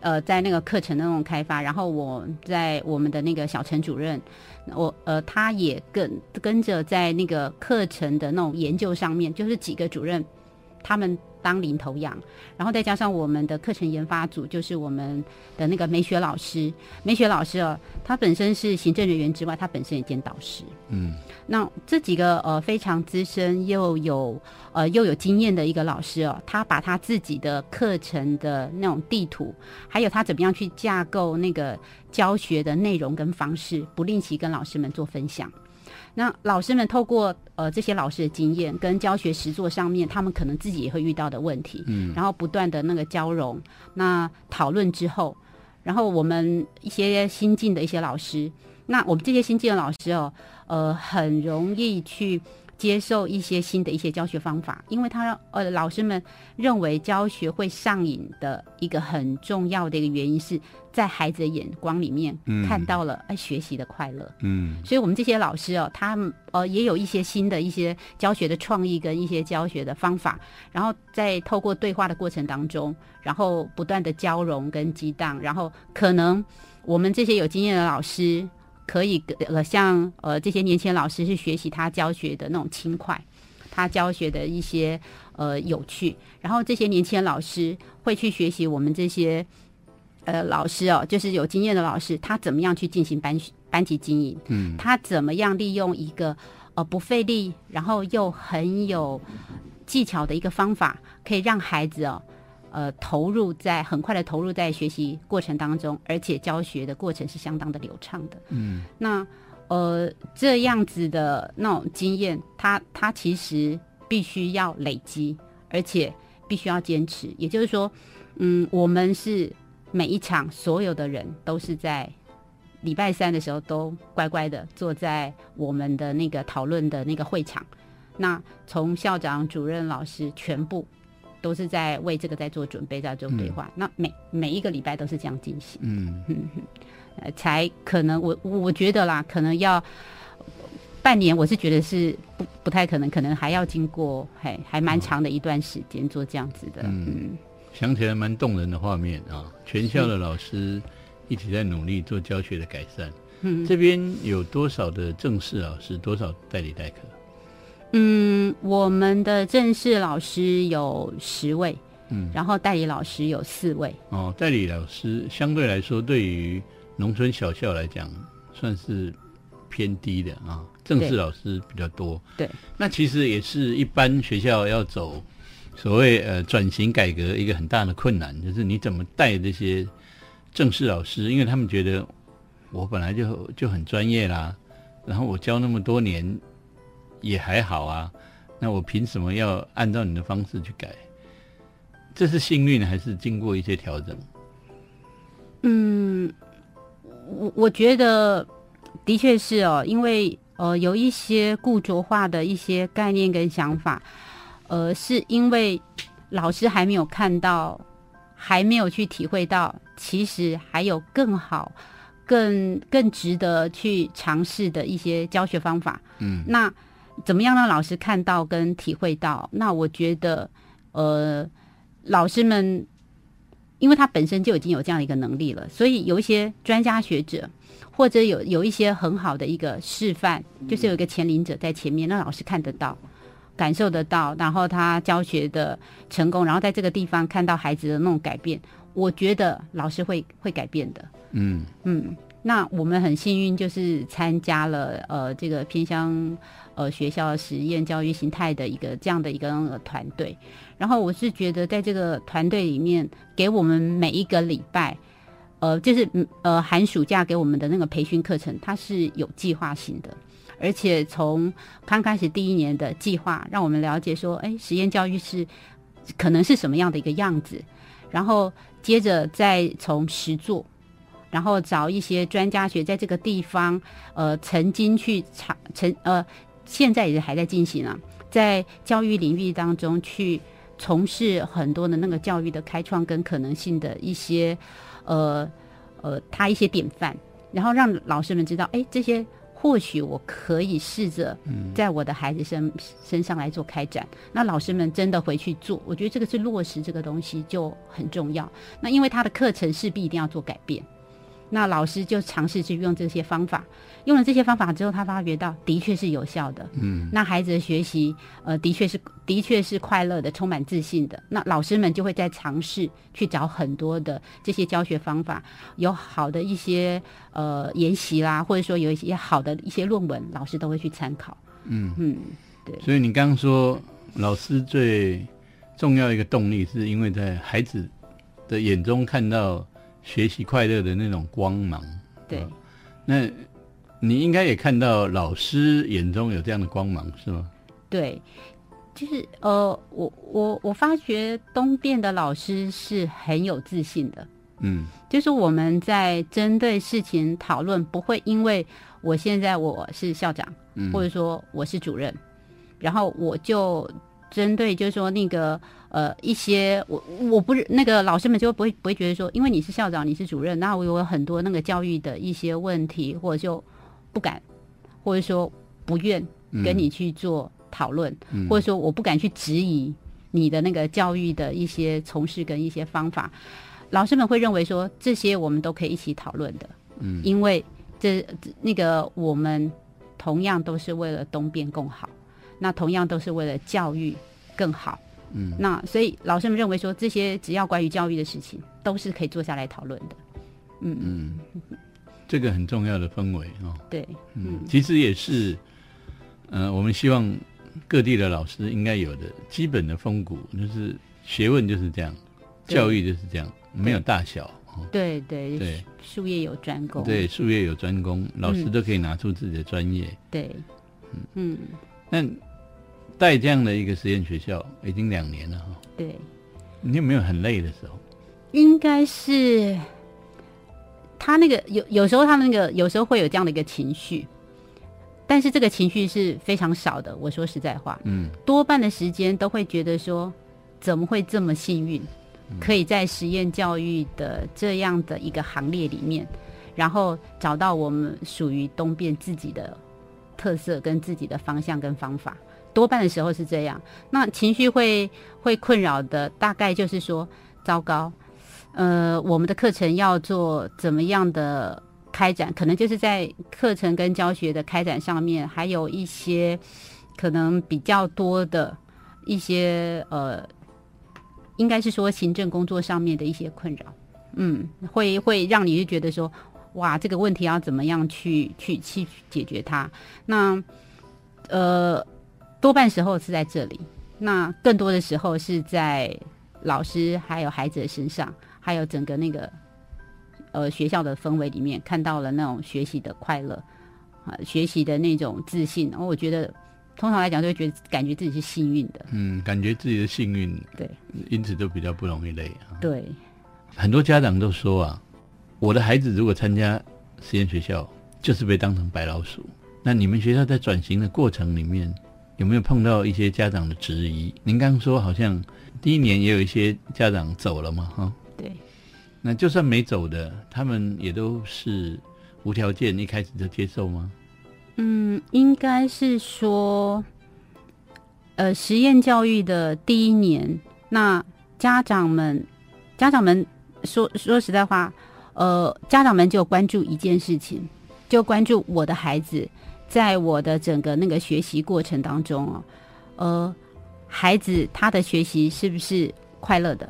[0.00, 1.60] 呃，在那个课程的那种开发。
[1.60, 4.18] 然后我在我们的那个小陈主任，
[4.74, 10.24] 我呃，他也跟跟着在那个课程的那种研究上面，就是几个主任
[10.82, 12.16] 他们当领头羊，
[12.56, 15.22] 然后再加上我们的课程研发组，就是我们
[15.56, 20.64] 的那个美雪老师，美雪老师哦，他本身是行政人员之外，他本身也兼导师。
[20.88, 21.14] 嗯
[21.46, 24.40] 那这几个呃非常资深又有
[24.72, 29.52] 呃又有经验的一个老师哦，他把他自己的课程的那种地图，
[29.88, 31.78] 还有他怎么样去架构那个
[32.12, 35.50] 教学的内容跟方式，不吝惜跟老师们做分享。
[36.14, 42.12] 那老师们透过呃这些老师的经验跟教学实作上面，他们可能自己也会遇到的问题，嗯。
[42.14, 43.60] 然后不断的那个交融，
[43.94, 45.36] 那讨论之后，
[45.84, 48.50] 然后我们一些新进的一些老师，
[48.86, 50.32] 那我们这些新进的老师哦，
[50.66, 52.40] 呃，很容易去
[52.78, 56.22] 接受一些新的一些教学方法，因为他让呃老师们
[56.56, 60.60] 认为教学会上瘾的一个很重要的一个原因是
[60.92, 64.28] 在孩子的眼光里面嗯看到了哎学习的快乐。
[64.40, 70.38] 嗯所以，我们这些老师哦，他们呃也有一些新的一些教学的创意跟一些教学的方法，
[70.72, 76.44] 然后在透过对话的过程当中，然后不断的交融跟激荡，然后可能
[76.84, 78.46] 我们这些有经验的老师
[78.92, 83.18] 可以呃像呃这些年轻老师去学习他教学的那种轻快，
[83.70, 85.00] 他教学的一些
[85.36, 89.46] 呃有趣，然后这些年轻老师会去学习我们这些。
[90.24, 93.36] 呃，老师哦，就是有经验的老师，他怎么样去进行班
[93.68, 94.38] 班级经营？
[94.46, 96.36] 嗯他怎么样利用一个
[96.74, 99.20] 呃不费力，然后又很有
[99.84, 102.22] 技巧的一个方法，可以让孩子哦
[102.72, 108.36] 呃投入在很快的投入在学习过程当中，而且教学的过程是相当的流畅的。
[108.48, 109.26] 嗯那
[109.68, 115.36] 呃这样子的那种经验，他他其实必须要累积，
[115.70, 116.12] 而且
[116.48, 117.32] 必须要坚持。
[117.38, 117.90] 也就是说，
[118.36, 119.50] 嗯，我们是
[119.90, 122.10] 每一场所有的人都是在
[122.82, 127.64] 礼拜三的时候都乖乖的坐在我们的那个讨论的那个会场。
[128.18, 130.86] 那从校长、主任、老师全部
[131.42, 133.70] 都是在为这个在做准备，在做对话。
[133.74, 135.78] 那每每一个礼拜都是这样进行。
[135.82, 136.24] 嗯
[137.16, 139.82] 呃，才可能我我我觉得啦，可能要
[141.02, 147.38] 半年，我是觉得是不不太可能，可能还要经过还还蛮长的一段时间做这样子的，嗯嗯
[147.74, 149.52] 想起来蛮动人的画面啊！
[149.66, 150.80] 全校的老师
[151.28, 153.12] 一起在努力做教学的改善。
[153.42, 157.00] 嗯这边有多少的正式老师，多少代理代课？
[157.92, 161.76] 嗯，我们的正式老师有十位，
[162.10, 166.62] 嗯，然后代理老师有四位，哦，代理老师相对来说，对于
[166.96, 168.10] 农村小校来讲，
[168.52, 169.12] 算是
[169.68, 170.64] 偏低的啊。
[170.84, 172.20] 正式老师比较多。
[172.36, 175.22] 对，那其实也是一般学校要走
[175.76, 179.86] 所谓呃转型改革一个很大的困难，就是你怎么带这些
[180.52, 182.04] 正式老师，因为他们觉得
[182.72, 184.52] 我本来就就很专业啦，
[185.06, 186.36] 然后我教那么多年
[187.22, 188.12] 也还好啊，
[188.60, 190.94] 那我凭什么要按照你的方式去改？
[192.14, 194.14] 这是幸运还是经过一些调整？
[195.62, 196.30] 嗯，
[197.26, 198.46] 我我觉得
[199.06, 204.02] 的确是哦，因为呃有一些固着化的一些概念跟想法，
[204.68, 205.80] 呃，是因为
[206.28, 207.80] 老师还没有看到，
[208.34, 211.72] 还没有去体会到，其实还有更好、
[212.26, 216.00] 更更值得去尝试的一些教学方法。
[216.18, 216.72] 嗯那
[217.24, 219.48] 怎么样让老师看到跟体会到？
[219.52, 220.48] 那我觉得，
[220.92, 221.48] 呃，
[222.04, 222.86] 老师们，
[223.78, 227.48] 因为他本身就已经有这样的一个能力了，所以有一些专家学者，
[227.90, 232.96] 或者有有一些很好的一个示范，就是有一个前领者在前面，让老师看得到。
[233.54, 238.58] 感受得到，然后他教学的成功，然后在这个地方看到孩子的那种改变，
[238.94, 241.04] 我觉得老师会会改变的。
[241.32, 246.36] 嗯嗯，那我们很幸运，就是参加了呃这个偏乡
[246.74, 250.36] 呃学校实验教育形态的一个这样的一个团队。
[250.78, 254.96] 然后我是觉得，在这个团队里面，给我们每一个礼拜，
[255.60, 256.08] 呃，就是
[256.42, 260.10] 呃寒暑假给我们的那个培训课程，它是有计划性的。
[260.60, 261.52] 而且从
[261.84, 265.44] 刚开始第一年的计划，让我们了解说，哎，实验教育是
[266.16, 267.60] 可能是什么样的一个样子，
[268.10, 270.64] 然后接着再从实做，
[271.30, 273.80] 然后找一些专家学在这个地方，
[274.14, 276.24] 呃，曾经去尝曾呃，
[276.72, 277.98] 现在也还在进行啊，
[278.30, 280.40] 在教育领域当中去
[280.78, 284.56] 从事很多的那个教育的开创跟可能性的一些
[285.04, 285.48] 呃
[286.00, 287.14] 呃，他一些典范，
[287.52, 289.24] 然后让老师们知道，哎，这些。
[289.54, 291.38] 或许我可以试着
[291.72, 292.72] 在我的孩子身
[293.04, 294.04] 身上来做开展。
[294.32, 298.50] 那老师们真的回去做，我觉得这个是落实这个东西就很重要。
[298.80, 300.82] 那因为他的课程势必一定要做改变，
[301.54, 303.62] 那老师就尝试去用这些方法，
[304.06, 306.66] 用了这些方法之后，他发觉到的确是有效的。
[306.80, 311.22] 嗯，那孩子的学习，呃，的确是的确是快乐的，充满自信的。
[311.28, 315.42] 那老师们就会在尝试去找很多的这些教学方法，
[315.76, 317.00] 有好的一些
[317.32, 321.36] 呃研习啦，或者说有一些好的一些论文，老师都会去参考。
[321.64, 322.16] 嗯嗯，
[322.64, 323.78] 对所以你刚刚说，
[324.14, 325.22] 老师最
[325.76, 327.86] 重要一个动力，是因为在孩子
[328.48, 329.66] 的眼中看到
[330.02, 331.82] 学习快乐的那种光芒。
[332.28, 332.40] 对。
[332.40, 332.48] 啊
[333.04, 333.28] 那
[333.98, 337.48] 你应该也看到老师眼中有这样的光芒，是吗？
[337.90, 338.20] 对，
[338.94, 344.26] 就是呃，我我我发觉东电的老师是很有自信的。
[344.60, 348.64] 嗯就是我们在针对事情讨论，不会因为
[349.00, 352.14] 我现在我是校长，嗯，或者说我是主任，
[352.78, 353.88] 然后我就
[354.32, 363.62] 针对就是说那个呃一些我我不是那个老师们就不会不会觉得说，因为你是校长你是主任，那我有很多那个教育的一些问题，或者就
[364.12, 364.42] 不敢，
[365.04, 365.52] 或者说
[365.84, 366.26] 不愿
[366.64, 368.48] 跟你去做讨论，嗯。
[368.48, 369.92] 或者说我不敢去质疑
[370.30, 373.30] 你的那个教育的一些从事跟一些方法，
[373.90, 376.68] 老师们会认为说这些我们都可以一起讨论的，
[377.00, 377.20] 嗯。
[377.22, 377.62] 因为
[378.00, 379.70] 这这那个我们
[380.16, 382.08] 同样都是为了东边更好，
[382.62, 384.14] 那同样都是为了教育
[384.56, 384.96] 更好，
[385.32, 390.16] 嗯，那所以老师们认为说这些只要关于教育的事情都是可以坐下来讨论的，
[390.80, 390.96] 嗯。
[391.00, 391.38] 嗯，
[392.28, 393.74] 这个很重要的氛围哦。
[393.90, 395.58] 对，嗯，其实也是，
[396.50, 397.36] 呃，我们希望
[397.88, 400.94] 各地的老师应该有的基本的风骨，就是
[401.24, 402.14] 学问就是这样，
[402.68, 404.44] 教育就是这样，没有大小。
[404.66, 404.86] 哦。
[404.92, 405.82] 对对对。
[406.00, 408.70] 术业有专攻，对，术业有专攻，老师嗯。
[408.70, 410.06] 都可以拿出自己的专业。
[410.30, 410.54] 对，
[411.10, 411.18] 嗯。
[411.34, 411.58] 嗯。
[412.08, 412.22] 那
[413.22, 416.16] 带这样的一个实验学校已经两年了哈，对，
[416.80, 417.96] 你有没有很累的时候？
[418.50, 419.78] 应该是
[421.20, 424.26] 他那个有有时候他那个有时候会有这样的一个情绪，
[425.24, 427.16] 但是这个情绪是非常少的。
[427.16, 430.32] 我说实在话，嗯多半的时间都会觉得说，
[430.80, 432.02] 怎么会这么幸运，
[432.58, 436.26] 可以在实验教育的这样的一个行列里面，
[436.74, 439.78] 然后找到我们属于东边自己的
[440.36, 442.36] 特色跟自己的方向跟方法。
[442.74, 443.80] 多半的时候是这样，
[444.10, 445.08] 那情绪会
[445.40, 447.28] 会困扰的，大概就是说，
[447.64, 448.12] 糟糕，
[448.74, 456.58] 呃，我们的课程要做怎么样的开展，可能就是在课程跟教学的开展上面，还有一些
[457.16, 458.76] 可能比较多的
[459.26, 460.46] 一些呃，
[461.56, 463.86] 应该是说行政工作上面的一些困扰，
[464.34, 466.30] 嗯，会会让你就觉得说，
[466.74, 469.90] 哇，这个问题要怎么样去去去解决它？
[470.24, 470.62] 那
[471.48, 472.04] 呃，
[472.62, 473.80] 多半时候是在这里，
[474.18, 476.16] 那更多的时候是在
[476.62, 479.50] 老师还有孩子的身上，还有整个那个
[480.52, 483.60] 呃学校的氛围里面，看到了那种学习的快乐
[484.24, 485.90] 啊、学习的那种自信。
[485.90, 486.46] 然后我觉得，
[486.96, 489.04] 通常来讲，就会觉得感觉自己是幸运的。
[489.10, 490.88] 嗯，感觉自己的幸运，对
[491.30, 492.78] 因此都比较不容易累啊。
[492.80, 493.04] 对，
[493.74, 495.02] 很多家长都说啊，
[495.58, 496.80] 我的孩子如果参加
[497.20, 499.44] 实验学校，就是被当成白老鼠。
[499.82, 501.92] 那你们学校在转型的过程里面，
[502.42, 504.34] 有没有碰到一些家长的质疑？
[504.42, 505.40] 您刚刚说好像
[505.80, 508.50] 第一年也有一些家长走了嘛，哈，对，
[509.20, 511.96] 那就算没走的，他们也都是
[512.42, 514.10] 无条件一开始就接受吗？
[514.74, 517.04] 嗯，应该是说，
[518.34, 521.24] 呃，实验教育的第一年，那
[521.60, 522.44] 家长们，
[522.98, 523.46] 家长们
[523.84, 524.92] 说说实在话，
[525.34, 527.68] 呃，家长们就关注一件事情，
[528.08, 529.48] 就关注我的孩子
[529.92, 532.64] 在我的整个那个学习过程当中哦，
[533.16, 533.54] 呃，
[534.06, 536.88] 孩子他的学习是不是快乐的？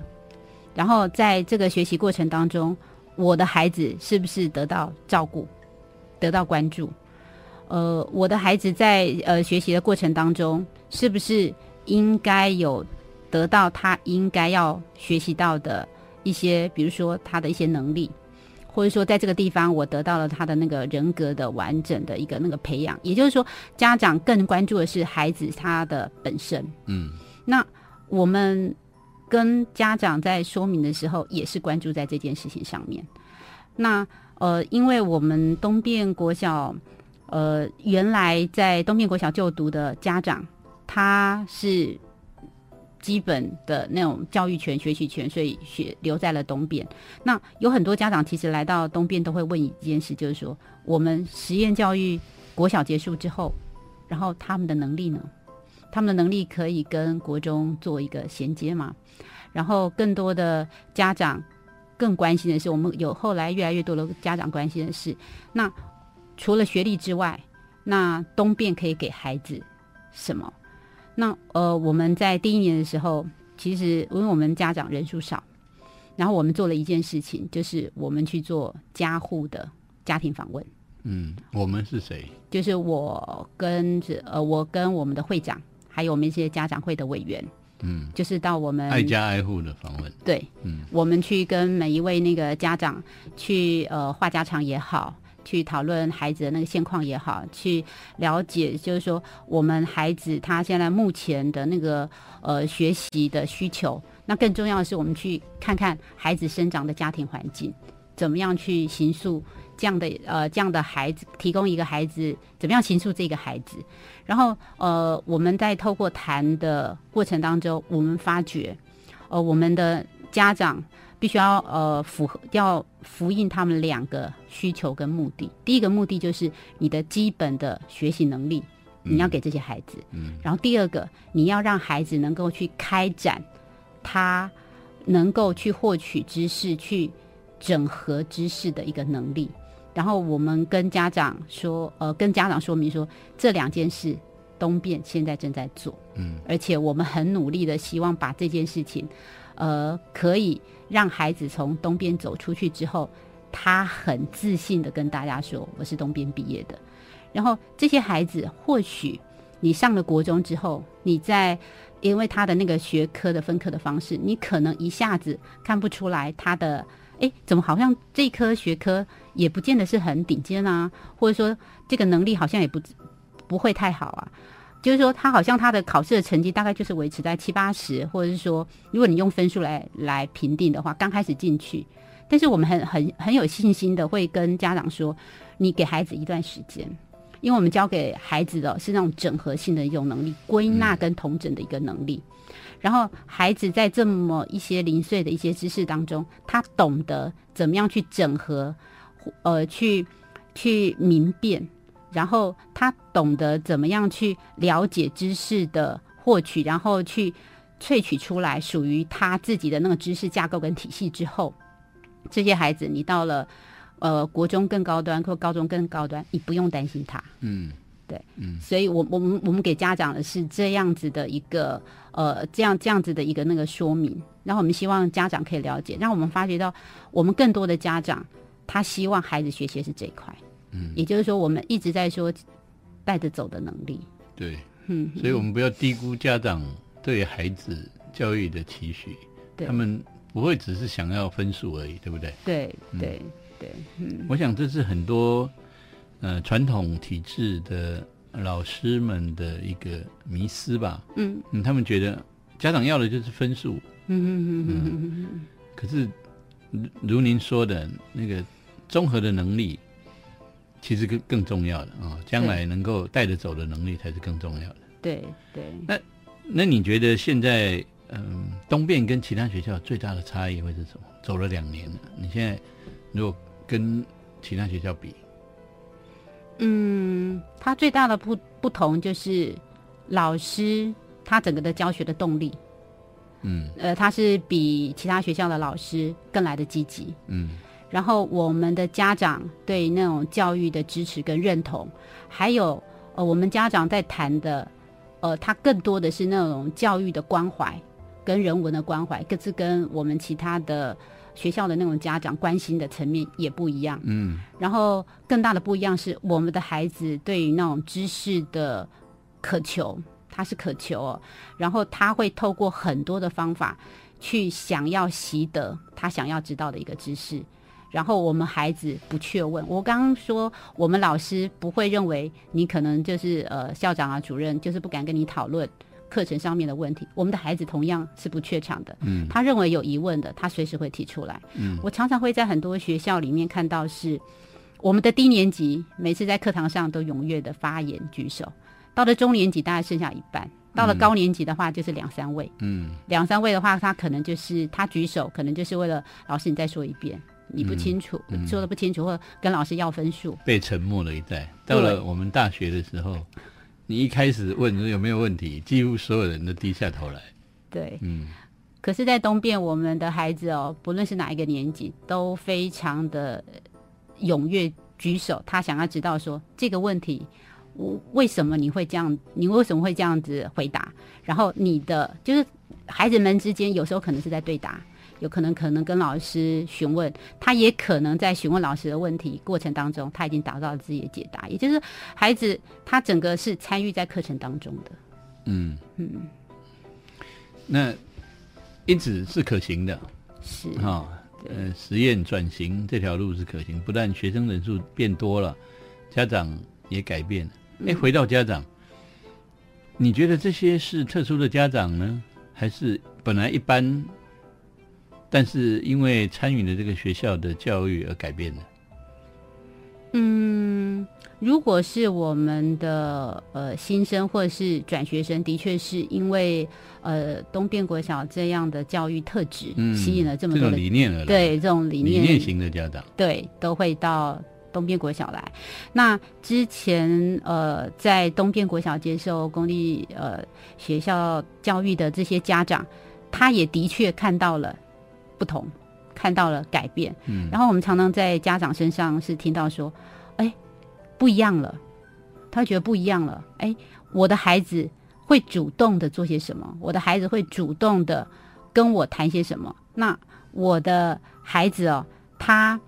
[0.72, 2.76] 然后在这个学习过程当中，
[3.16, 5.48] 我的孩子是不是得到照顾、
[6.20, 6.88] 得到关注？
[7.66, 11.52] 呃，我的孩子在呃学习的过程当中，是不是
[11.86, 12.86] 应该有
[13.32, 15.88] 得到他应该要学习到的
[16.22, 18.08] 一些，比如说他的一些能力，
[18.72, 22.98] 或者说在这个地方我得到了他的那个人格的完整的一个那个培养。
[23.02, 26.64] 也就是说，家长更关注的是孩子他的本身。
[26.86, 27.10] 嗯
[27.44, 27.64] 那
[28.08, 28.74] 我们
[29.28, 33.06] 跟家长在说明的时候，也是关注在这件事情上面。
[33.74, 34.06] 那
[34.38, 36.74] 呃，因为我们东边国小，
[37.26, 40.46] 呃，原来在东边国小就读的家长，
[40.86, 41.98] 他是
[43.02, 46.86] 基本的那种教育权、学习权，所以学留在了东边。
[47.22, 52.18] 那有很多家长其实来到东边都会问一件事，就是说，我们实验教育
[52.54, 53.52] 国小结束之后，
[54.08, 55.20] 然后他们的能力呢？
[55.90, 58.94] 他们的能力可以跟国中做一个衔接嘛？
[59.52, 61.42] 然后更多的家长
[61.98, 65.14] 更关心的是，我们有后来越来越多的家长关心的是，
[65.52, 65.70] 那
[66.36, 67.38] 除了学历之外，
[67.84, 69.60] 那东边可以给孩子
[70.12, 70.50] 什么？
[71.14, 75.42] 那呃，我们在第一年的时候，其实因为我们家长人数少，
[76.16, 79.68] 然后我们做了一件事情，就是我们去做家户的
[80.04, 80.64] 家庭访问。
[81.04, 82.24] 嗯，我们是谁？
[82.50, 87.44] 就是我跟着呃，我跟我们的会长，还有我们一些家长会的委员，
[87.82, 90.12] 嗯，就是到我们挨家挨户的访问。
[90.24, 93.02] 对，嗯我们去跟每一位那个家长
[93.36, 95.14] 去呃话家常也好，
[95.44, 97.84] 去讨论孩子的那个现况也好，去
[98.16, 102.08] 了解就是说我们孩子他现在目前的那个
[102.40, 104.02] 呃学习的需求。
[104.24, 107.74] 那更重要的是，我们去看看孩子生长的家庭环境，
[108.14, 109.42] 怎么样去形塑
[109.76, 113.78] 这样的呃这样的孩子，提供一个孩子怎么样形塑这个孩子。
[114.24, 118.76] 然后呃，我们在透过谈的过程当中，我们发觉，
[119.28, 120.82] 呃，我们的家长
[121.22, 125.48] 必须要呃符合要符应他们两个需求跟目的。
[125.64, 128.60] 第一个目的就是你的基本的学习能力，
[129.04, 129.98] 你要给这些孩子。
[130.10, 133.40] 嗯然后第二个，你要让孩子能够去开展
[134.02, 134.50] 他
[135.04, 137.08] 能够去获取知识、去
[137.60, 139.48] 整合知识的一个能力。
[139.94, 143.06] 然后我们跟家长说，呃，跟家长说明说，
[143.38, 144.18] 这两件事
[144.58, 149.08] 东变现在正在做，嗯，而且我们很努力的希望把这件事情，
[149.54, 150.60] 呃，可以
[150.92, 153.08] 让孩子从东边走出去之后，
[153.50, 156.78] 他很自信的跟大家说，我是东边毕业的。
[157.32, 159.18] 然后这些孩子或许
[159.60, 161.58] 你上了国中之后，你在
[162.02, 166.84] 因为他的那个学科的分科的方式，你可能一下子看不出来他的，
[167.20, 171.56] 诶，怎么好像这科学科也不见得是很顶尖啊，或者说
[171.88, 172.78] 这个能力好像也不
[173.46, 174.28] 不会太好啊。
[174.82, 181.86] 就是说，他好像他的考试的成绩大概就是维持在七八十，或者是说，如果你用分数来来评定的话，刚开始进去，
[182.28, 185.16] 但是我们很很很有信心的会跟家长说，
[185.56, 186.84] 你给孩子一段时间，
[187.40, 192.20] 因为我们教给孩子的是那种整合性的一种能力，归纳跟统整的一个能力。
[192.80, 198.74] 然后孩子在这么一些零碎的一些知识当中，他懂得怎么样去整合，
[199.44, 200.04] 呃，去
[200.56, 201.64] 去明辨，
[202.12, 207.32] 然后他懂得怎么样去了解知识的获取，然后去
[207.80, 211.52] 萃取出来属于他自己的那个知识架构跟体系之后，
[212.30, 213.48] 这些孩子你到了
[213.98, 217.22] 呃国中更高端或高中更高端，你不用担心他。
[217.40, 217.72] 嗯，
[218.06, 226.72] 对，嗯，所以我我们我们给家长的是这样子的一个呃这样这样子的一个那个说明，然后我们希望家长可以了解，让我们发觉到
[227.10, 228.24] 我们更多的家长
[228.66, 230.32] 他希望孩子学习的是这一块，
[230.72, 232.32] 嗯，也就是说我们一直在说
[233.04, 234.00] 带着走的能力，
[234.34, 234.58] 对，
[234.88, 236.62] 嗯，所以我们不要低估家长
[237.02, 239.16] 对孩子教育的期许，
[239.56, 239.66] 对。
[239.66, 242.32] 他们不会只是想要分数而已，对不对？
[242.44, 243.20] 对对
[243.58, 244.24] 对，嗯。
[244.28, 245.48] 我想这是很多
[246.20, 251.04] 呃传统体制的老师们的一个迷思吧。
[251.16, 251.42] 嗯。
[251.52, 252.24] 嗯，他们觉得
[252.58, 253.74] 家长要的就是分数，
[254.06, 254.66] 嗯嗯。
[254.66, 255.40] 嗯嗯嗯。
[255.74, 256.08] 可是
[256.70, 258.42] 如如您说的那个
[258.88, 259.78] 综合的能力，
[260.82, 264.76] 其实更更重要的啊、将来能够带着走的能力才是更重要的。
[265.00, 265.98] 对对，那
[266.44, 271.06] 那你觉得现在嗯东变跟其他学校最大的差异会是什么？
[271.22, 272.60] 走了两年了，你现在
[273.12, 274.04] 如果跟
[274.42, 275.14] 其他学校比，
[276.58, 279.54] 嗯，它最大的不不同就是
[280.08, 280.92] 老师
[281.24, 282.52] 他整个的教学的动力。
[283.44, 287.14] 嗯呃，他是比其他学校的老师更来的积极。
[287.26, 287.50] 嗯
[287.92, 291.86] 然后我们的家长对那种教育的支持跟认同，
[292.26, 292.82] 还有
[293.14, 294.66] 呃，我们家长在谈的，
[295.20, 297.78] 呃，他更多的是那种教育的关怀
[298.24, 300.96] 跟人文的关怀，各自跟我们其他的
[301.34, 304.00] 学校的那种家长关心的层面也不一样。
[304.04, 308.88] 嗯然后更大的不一样是，我们的孩子对于那种知识的
[309.42, 309.98] 渴求，
[310.30, 311.22] 他是渴求哦，
[311.58, 313.76] 然后他会透过很多的方法
[314.18, 317.42] 去想要习得他想要知道的一个知识。
[317.92, 325.68] 然后我们孩子不确问，我刚刚说我们老师不会认为你可能就是呃校长啊主任就是不敢跟你讨论
[326.08, 331.40] 课程上面的问题，我们的孩子同样是不怯场的，嗯他认为有疑问的，他随时会提出来。
[331.54, 334.18] 嗯我常常会在很多学校里面看到是
[334.80, 338.50] 我们的低年级每次在课堂上都踊跃的发言举手，
[338.94, 347.20] 到了中年级大概剩下一半，到了高年级的话就是两三位，嗯两三位的话他可能就是他举手，可能就是为了老师你再说一遍。
[347.52, 351.52] 你不清楚，嗯说的不清楚，或跟老师要分数，被沉默了一代。
[351.66, 353.16] 到了我们大学的时候，
[353.86, 357.20] 你一开始问有没有问题，几乎所有人都低下头来。
[357.70, 357.98] 对。
[358.00, 358.26] 嗯
[358.80, 363.42] 可是，在东边，我们的孩子哦，不论是哪一个年级，都非常的
[364.22, 367.24] 踊跃举手，他想要知道说这个问题，
[367.74, 369.16] 我为什么你会这样？
[369.34, 370.92] 你为什么会这样子回答？
[371.22, 372.44] 然后你的就是
[372.86, 374.84] 孩子们之间，有时候可能是在对答，
[375.22, 381.80] 有可能可能跟老师询问，他也可能在询问老师的问题过程当中，他已经达到了自己的解答，也就是
[382.14, 384.90] 孩子他整个是参与在课程当中的。
[385.46, 386.28] 嗯嗯，
[387.66, 387.94] 那
[388.86, 389.98] 因此是可行的
[390.42, 391.08] 是哈。
[391.48, 395.56] 呃，实验转型这条路是可行，不但学生人数变多了，
[396.08, 396.56] 家长
[396.88, 397.52] 也改变了。
[397.88, 398.64] 哎，回到家长，
[399.96, 402.22] 你觉得这些是特殊的家长呢，
[402.54, 403.82] 还是本来一般
[405.32, 408.60] 但是因为参与了这个学校的教育而改变的。
[410.12, 411.06] 嗯，
[411.38, 416.68] 如果是我们的呃新生或者是转学生，的确是因为
[417.00, 424.38] 呃东边国小这样的教育特质，嗯，吸引了这么这种多的理念而来，对这种理念理念型的家长，对，都会到
[424.70, 425.42] 东边国小来。
[425.94, 430.44] 那之前呃，在东边国小接受公立呃
[430.76, 432.86] 学校教育的这些家长，
[433.30, 434.76] 他也的确看到了
[435.42, 435.66] 不同，
[436.14, 437.12] 看到了改变。
[437.26, 439.92] 嗯，然后我们常常在家长身上是听到说，
[440.36, 440.54] 哎，
[441.18, 441.74] 不一样了，
[442.48, 443.42] 他觉得不一样了。
[443.58, 443.74] 哎，
[444.12, 444.88] 我的孩子
[445.26, 446.76] 会主动的做些什么？
[446.78, 448.24] 我的孩子会主动的
[448.72, 449.74] 跟我谈些什么？
[449.94, 450.16] 那
[450.52, 452.06] 我的孩子哦，
[452.38, 452.78] 他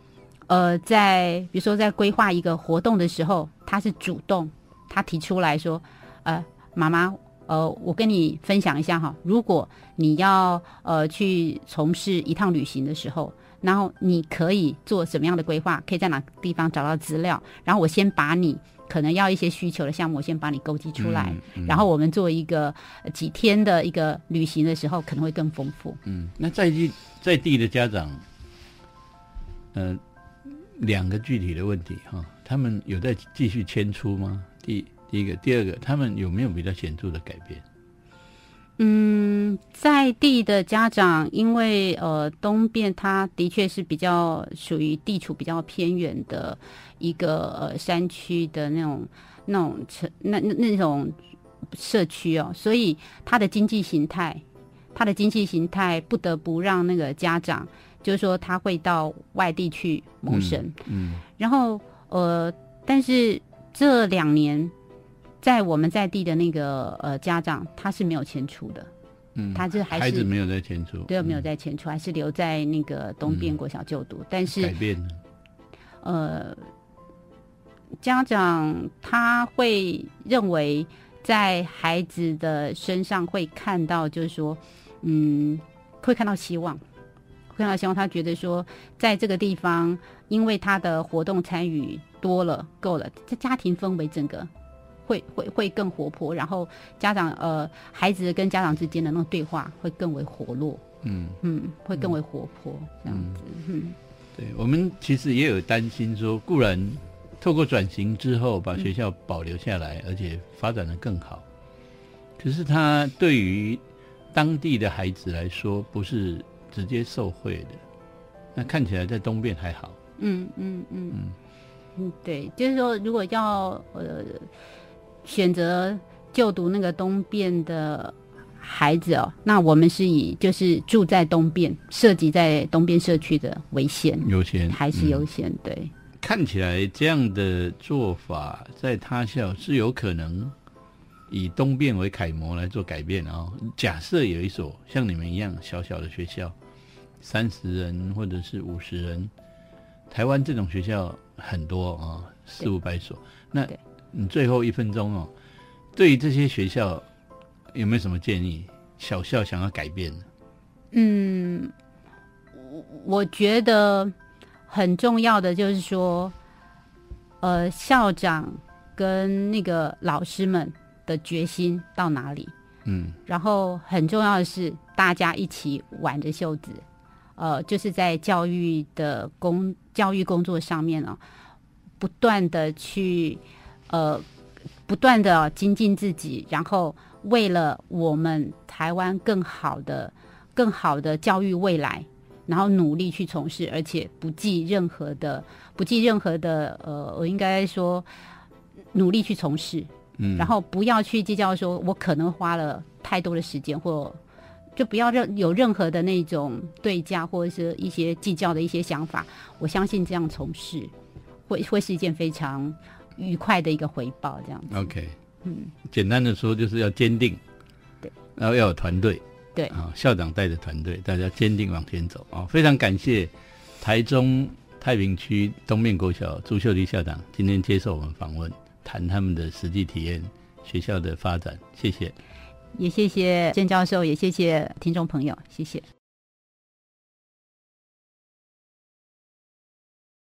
[0.46, 4.48] 呃，在比如说在规划一个活动的时候，他是主动，
[4.88, 5.82] 他提出来说，
[6.22, 7.12] 呃，妈妈。
[7.46, 15.82] 呃，我跟你分享一下哈，如果你要呃去从事一趟旅行的时候，然后你可以做什么样的规划？
[15.86, 17.42] 可以在哪个地方找到资料？
[17.64, 18.56] 然后我先把你
[18.88, 25.96] 可能要一些需求的项目，我先把你勾稽出来，嗯嗯然后我们做一个呃几天的一个旅行的时候，可能会更丰富。
[26.04, 26.90] 嗯，那在地
[27.22, 28.10] 在地的家长，
[29.72, 29.98] 呃，
[30.80, 34.42] 两个具体的问题哈，他们有在继续迁出吗？
[34.62, 37.62] 第第一个，第二个，他们有没有比较显著的改变？
[38.78, 46.58] 嗯，在地的家长，因为呃东边它的确是比较属于地处比较偏远的
[46.98, 49.06] 一个呃山区的那种
[49.46, 51.12] 那种城那那那种
[51.74, 54.42] 社区哦，所以它的经济形态，
[54.92, 57.64] 它的经济形态不得不让那个家长，
[58.02, 62.52] 就是说他会到外地去谋生，嗯然后呃，
[62.84, 63.40] 但是
[63.72, 64.68] 这两年，
[65.44, 68.86] 在我们在地的那个呃家长，他是没有迁出的，
[69.34, 74.24] 嗯，他这还是孩子没有在迁出，对没有嗯在迁出，还是留在那个东边国小就读。
[74.30, 75.08] 但是改变了，
[76.00, 76.56] 呃，
[78.00, 80.86] 家长他会认为
[81.22, 84.56] 在孩子的身上会看到，就是说，
[85.02, 85.60] 嗯，
[86.00, 86.74] 会看到希望，
[87.48, 87.94] 会看到希望。
[87.94, 88.64] 他觉得说，
[88.98, 94.48] 在这个地方，因为他的活动参与多了，够了，这家庭氛围整个。
[95.06, 101.28] 会会会更活泼，然后家长呃孩子跟家长之间的那种对话会更为活络，嗯。
[101.42, 103.92] 嗯，会更为活泼这样子，嗯
[104.36, 106.76] 对我们其实也有担心说，固然
[107.40, 111.40] 透过转型之后把学校保留下来，而且发展的更好，
[112.36, 113.78] 可是它对于
[114.32, 117.68] 当地的孩子来说，不是直接受惠的。
[118.56, 121.12] 那看起来在东边还好，嗯嗯嗯
[121.96, 124.24] 嗯，对，就是说，如果要呃
[125.24, 125.98] 选择
[126.32, 128.12] 就读那个东边的
[128.58, 135.52] 孩子哦，那我们是以就是住在东边、涉及在东边社区的为先，优先还是嗯优先？
[135.62, 140.50] 对，看起来这样的做法在他校是有可能
[141.30, 143.46] 以东边为楷模来做改变啊、
[143.76, 146.50] 假设有一所像你们一样小小的学校，
[147.20, 149.28] 三十人或者是五十人，
[150.10, 153.18] 台湾这种学校很多啊、四五百所。
[153.50, 153.78] 那对
[154.16, 155.28] 你最后一分钟哦，
[155.96, 157.02] 对于这些学校
[157.72, 158.64] 有没有什么建议？
[158.96, 160.24] 小校想要改变的？
[160.92, 161.70] 嗯，
[162.70, 164.10] 我我觉得
[164.66, 166.32] 很重要的就是说，
[167.40, 168.50] 呃，校长
[168.94, 170.72] 跟那个老师们
[171.04, 172.48] 的决心到哪里？
[172.84, 176.70] 嗯然后很重要的是，大家一起挽着袖子，
[177.34, 181.18] 呃，就是在教育的工教育工作上面哦，
[181.98, 183.38] 不断的去
[183.88, 184.20] 呃，
[184.86, 190.12] 不断的精进自己，然后为了我们台湾更好的、
[190.52, 192.04] 更好的教育未来，
[192.46, 195.42] 然后努力去从事，而且不计任何的、
[195.76, 198.04] 不计任何的呃，我应该说
[198.92, 199.84] 努力去从事。
[200.18, 204.14] 嗯，然后不要去计较说我可能花了太多的时间，或
[204.76, 209.26] 就不要任有任何的那种对价或者是一些计较的一些想法。
[209.58, 210.88] 我相信这样从事
[211.48, 212.72] 会会是一件非常
[213.16, 214.76] 愉快的一个回报，这样子。
[214.76, 215.08] OK，
[215.44, 217.36] 嗯，简单的说就是要坚定，
[218.00, 219.20] 对，然后要有团队，
[219.54, 222.44] 对啊，校长带着团队，大家坚定往前走啊！
[222.46, 223.28] 非常感谢
[223.80, 224.48] 台中
[224.80, 228.50] 太平区东面国小朱秀丽校长今天接受我们访问，
[228.82, 230.22] 谈他们的实际体验、
[230.64, 232.12] 学校的发展，谢谢。
[232.76, 235.80] 也谢谢郑教授，也谢谢听众朋友，谢谢。